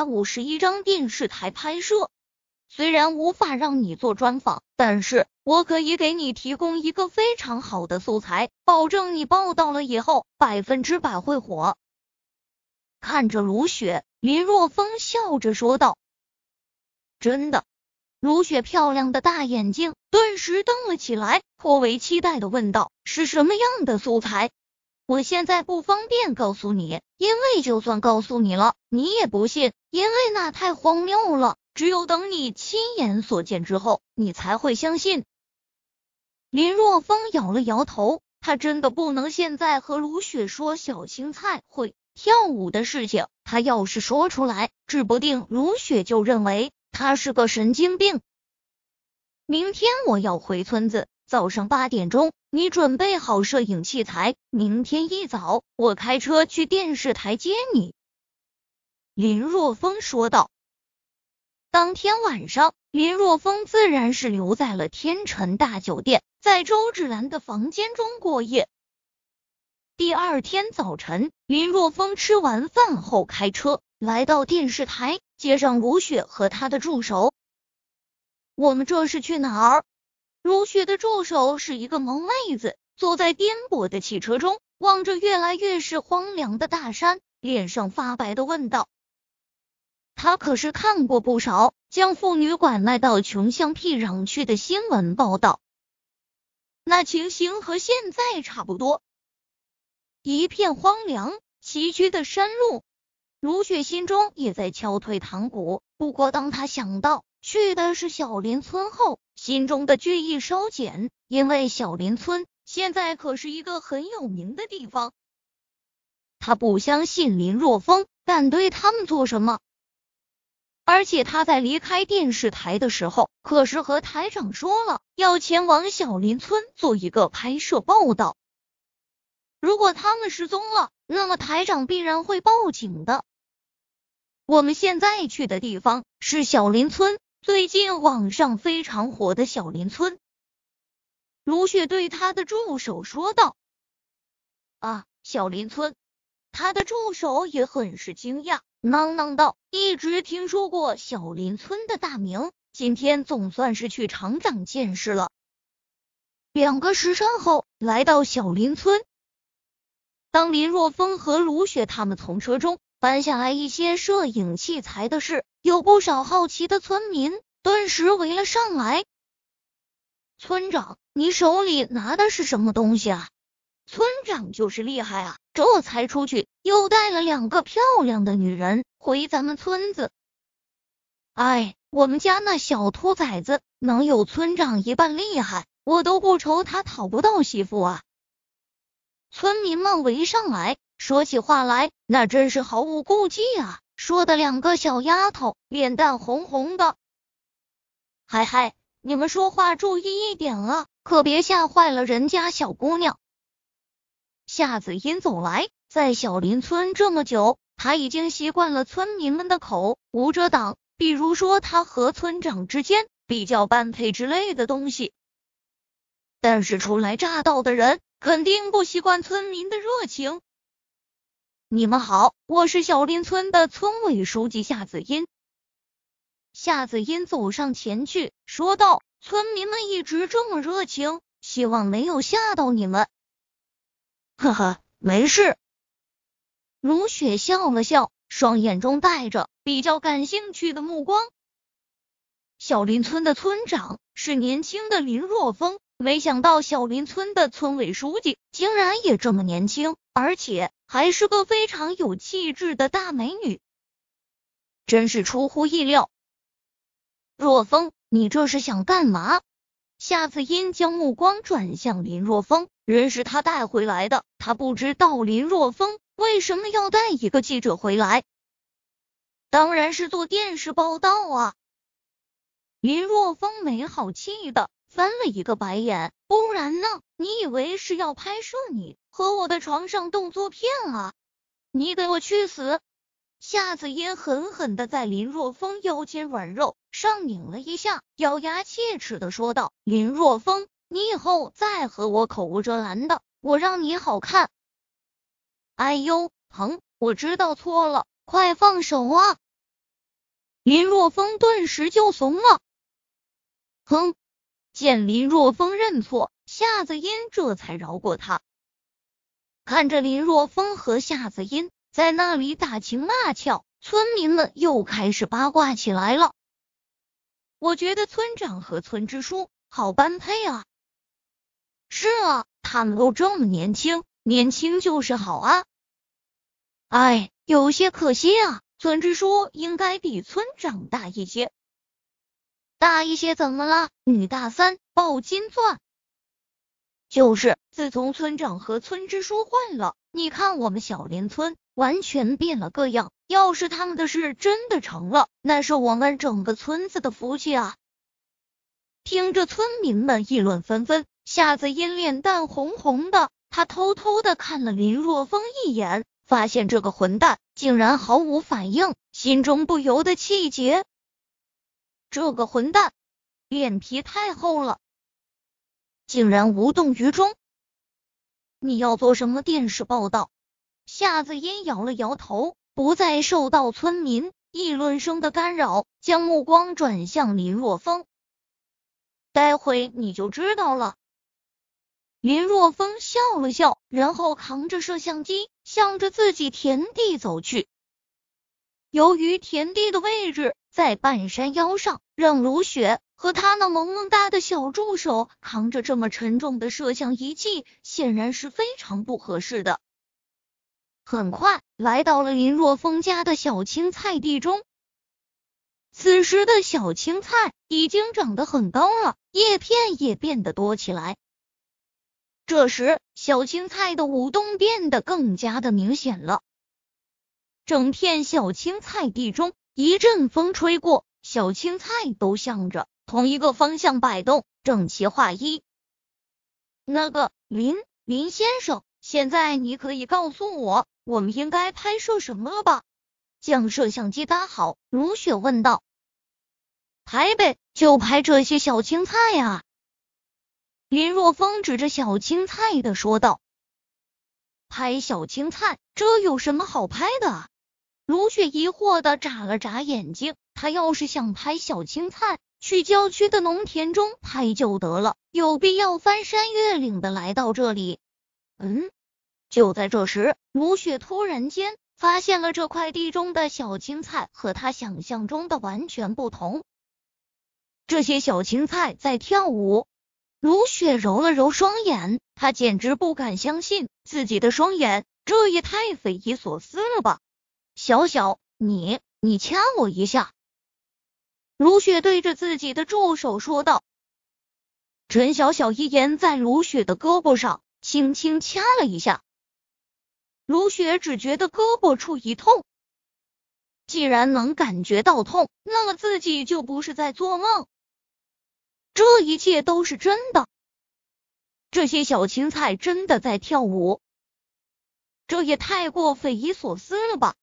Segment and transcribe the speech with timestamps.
[0.00, 2.08] 百五十一张电视台拍摄。
[2.70, 11.76] 虽然无法让你做专访，但是我可以给你提供一个非常好的素材，保证你报道了以后百分之百会火。
[12.98, 15.98] 看着卢雪，林若风笑着说道
[17.20, 17.66] ：“真的？”
[18.20, 24.50] 卢雪漂亮的大眼睛顿时瞪了起来，颇为期待的问道：“是什么样的素材？”
[25.10, 31.56] 我现在不方便告诉你，因为就算告诉你了，你也不信，因为那太荒谬了。
[31.74, 35.24] 只有等你亲眼所见之后，你才会相信。
[36.48, 43.26] 林若风摇了摇头，他真的不能现在和卢雪说小青菜会跳舞的事情。
[43.42, 48.20] 他要是说出来，指不定卢雪就认为他是个神经病。
[49.44, 51.08] 明天我要回村子。
[51.26, 57.94] 早上八点钟，你准备好摄影器材，明天一早我开车去电视台接你。”
[59.14, 60.50] 林若风说道。
[61.70, 68.68] 当天晚上，林若风自然是留在了天辰大酒店，在周芷兰的房间中过夜。
[69.96, 77.32] 第二天早晨，林若风吃完饭后开车来到电视台，接上卢雪和他的助手。
[78.56, 79.84] 我们这是去哪儿？
[80.42, 88.88] 如雪的助手是一个萌妹子，坐在颠簸的汽车中，望着越来越是荒凉的大山，脸上发白的问道
[90.16, 95.60] ：“他可是看过不少将妇女拐卖到穷乡僻壤去的新闻报道，
[96.84, 99.02] 那情形和现在差不多，
[100.22, 102.82] 一片荒凉崎岖的山路。”
[103.40, 115.12] 如雪心中也在敲退堂鼓，不过当他想到去的是小林村后，心中的惧意稍减，因为小林村现在可是一个很有名的地方。
[116.38, 119.58] 他不相信林若风敢对他们做什么，
[120.84, 128.36] 而且他在离开电视台的时候，可是和台长说了要前往小林村做一个拍摄报道。
[129.60, 133.24] 如果他们失踪了，那么台长必然会报警的。
[134.44, 137.18] 我们现在去的地方是小林村。
[137.42, 140.18] 最近网上非常火的小林村，
[141.42, 143.56] 卢雪对他的助手说道
[144.78, 145.94] ：“啊，小林村。”
[146.52, 155.30] 他的助手也很是惊讶，囔囔道：“一直听说过小林村的大名，今天总算是去厂长见识了。”
[156.52, 159.02] 两个时辰后，来到小林村，
[160.30, 162.78] 当林若风和卢雪他们从车中。
[163.00, 169.06] 搬下来一些摄影器材的事，有不少好奇的村民顿时围了上来。
[170.36, 173.30] 村长，你手里拿的是什么东西啊？
[173.86, 180.10] 村长就是厉害啊，这才出去又带了两个漂亮的女人回咱们村子。
[181.32, 188.02] 哎，我们家那小兔崽子能有村长一半厉害，我都不愁他讨不到媳妇啊！
[189.30, 190.76] 村民们围上来。
[191.00, 193.80] 说起话来，那真是毫无顾忌啊！
[193.96, 196.94] 说的两个小丫头脸蛋红红的。
[198.26, 203.18] 嗨嗨，你们说话注意一点啊，可别吓坏了人家小姑娘。
[204.46, 215.14] 夏子音走来，在小林村这么久，他已经习惯了村民们的口无遮挡，比如说他和村长之间比较般配之类的东西。
[216.42, 220.42] 但是初来乍到的人肯定不习惯村民的热情。
[221.72, 225.28] 你们好，我是小林村的村委书记夏子音。
[226.52, 233.06] 夏子音走上前去说道：“村民们一直这么热情，希望没有吓到你们。”
[234.36, 235.56] 呵呵，没事。
[236.80, 241.22] 如雪笑了笑，双眼中带着比较感兴趣的目光。
[242.58, 245.78] 小林村的村长是年轻的林若风。
[245.98, 253.60] 没想到小林村的村委书记竟然也这么年轻，而且还是个非常有气质的大美女，
[254.86, 256.10] 真是出乎意料。
[257.36, 259.40] 若风，你这是想干嘛？
[259.98, 268.24] 夏子音将目光转向林若风，人是他带回来的，他不知道林若风为什么要带一个记者回来，
[269.48, 271.54] 当然是做电视报道啊。
[272.80, 274.68] 林若风没好气的。
[274.90, 276.88] 翻了一个白眼，不然呢？
[277.16, 281.12] 你以为是要拍摄你和我的床上动作片啊？
[281.70, 282.80] 你给我去死！
[283.38, 294.50] 夏子嫣狠狠的在林若风腰间软肉上拧了一下，咬牙切齿的说道：“林若风，你以后再和我口无遮拦的，我让你好看！”
[295.76, 296.80] 哎呦，疼！
[296.98, 299.38] 我知道错了，快放手啊！
[300.64, 302.60] 林若风顿时就怂了。
[303.84, 304.14] 哼！
[304.72, 308.40] 见林若风认错，夏子音这才饶过他。
[309.64, 316.34] 看着林若风和夏子音在那里打情骂俏，村民们又开始八卦起来了。
[317.58, 320.64] 我觉得村长和村支书好般配啊！
[321.88, 325.64] 是啊，他们都这么年轻，年轻就是好啊！
[326.88, 331.52] 哎，有些可惜啊，村支书应该比村长大一些。
[332.80, 333.90] 大一些怎么了？
[334.04, 335.78] 女大三抱金钻。
[337.10, 343.12] 就是，自从村长和村支书换了，你看我们小林村完全变了个样。
[343.26, 347.76] 要是他们的事真的成了，那是我们整个村子的福气啊！
[349.04, 360.82] 听着村民们议论纷纷，夏子音脸蛋红红的，他偷偷的看了林若风一眼，发现这个混蛋竟然毫无反应，心中不由得气结。
[362.10, 362.92] 这个混蛋
[363.48, 364.80] 脸皮太厚了，
[366.08, 367.34] 竟然无动于衷。
[368.58, 370.30] 你要做什么电视报道？
[370.86, 378.04] 夏子音摇了摇头，不再受到村民议论声的干扰，将目光转向林若风。
[379.32, 380.96] 待会你就知道了。
[382.20, 387.68] 林若风笑了笑，然后扛着摄像机向着自己田地走去。
[388.90, 399.80] 由于田地的位置在半山腰上，让卢雪和他那萌萌哒的小助手扛着这么沉重的摄像仪器，显然是非常不合适的。
[401.04, 404.62] 很快来到了林若风家的小青菜地中，
[405.90, 411.16] 此时的小青菜已经长得很高了，叶片也变得多起来。
[412.46, 416.42] 这时，小青菜的舞动变得更加的明显了。
[417.66, 421.88] 整片小青菜地中，一阵风吹过，小青菜
[422.18, 425.62] 都向着同一个方向摆动，整齐划一。
[426.84, 427.74] 那个林
[428.04, 432.82] 林先生，现在你可以告诉我，我们应该拍摄什么了吧？
[433.40, 435.82] 将摄像机搭好，如雪问道。
[437.06, 439.62] 拍呗，就拍这些小青菜呀。
[440.90, 443.40] 林若风指着小青菜的说道。
[444.68, 447.48] 拍小青菜，这有什么好拍的？
[448.10, 458.00] 卢雪疑惑的眨了眨眼睛，他要是想拍小青菜，去郊区的农田中拍就得了，有必要翻山越岭的来到这里？
[458.58, 458.90] 嗯，
[459.48, 466.64] 就在这时，卢雪突然间发现了这块地中的小青菜和他想象中的完全不同，
[467.86, 469.86] 这些小青菜在跳舞。
[470.40, 477.20] 卢雪揉了揉双眼，她简直不敢相信自己的双眼，这也太匪夷所思了吧！
[477.82, 480.34] 小小，你你掐我一下。
[481.56, 483.82] 卢雪对着自己的助手说道。
[485.08, 489.22] 陈小小一言在卢雪的胳膊上轻轻掐了一下，
[490.44, 492.66] 卢雪只觉得胳膊处一痛。
[493.86, 497.66] 既然能感觉到痛，那么自己就不是在做梦，
[498.92, 500.46] 这一切都是真的。
[501.70, 504.02] 这些小青菜真的在跳舞，
[505.26, 507.36] 这也太过匪夷所思了吧！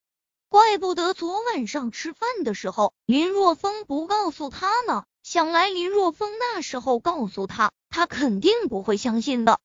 [0.50, 5.04] 怪不得昨晚上吃饭的时候林若风不告诉他呢。
[5.24, 9.60] 想来林若风那时候告诉他，他肯定不会相信的。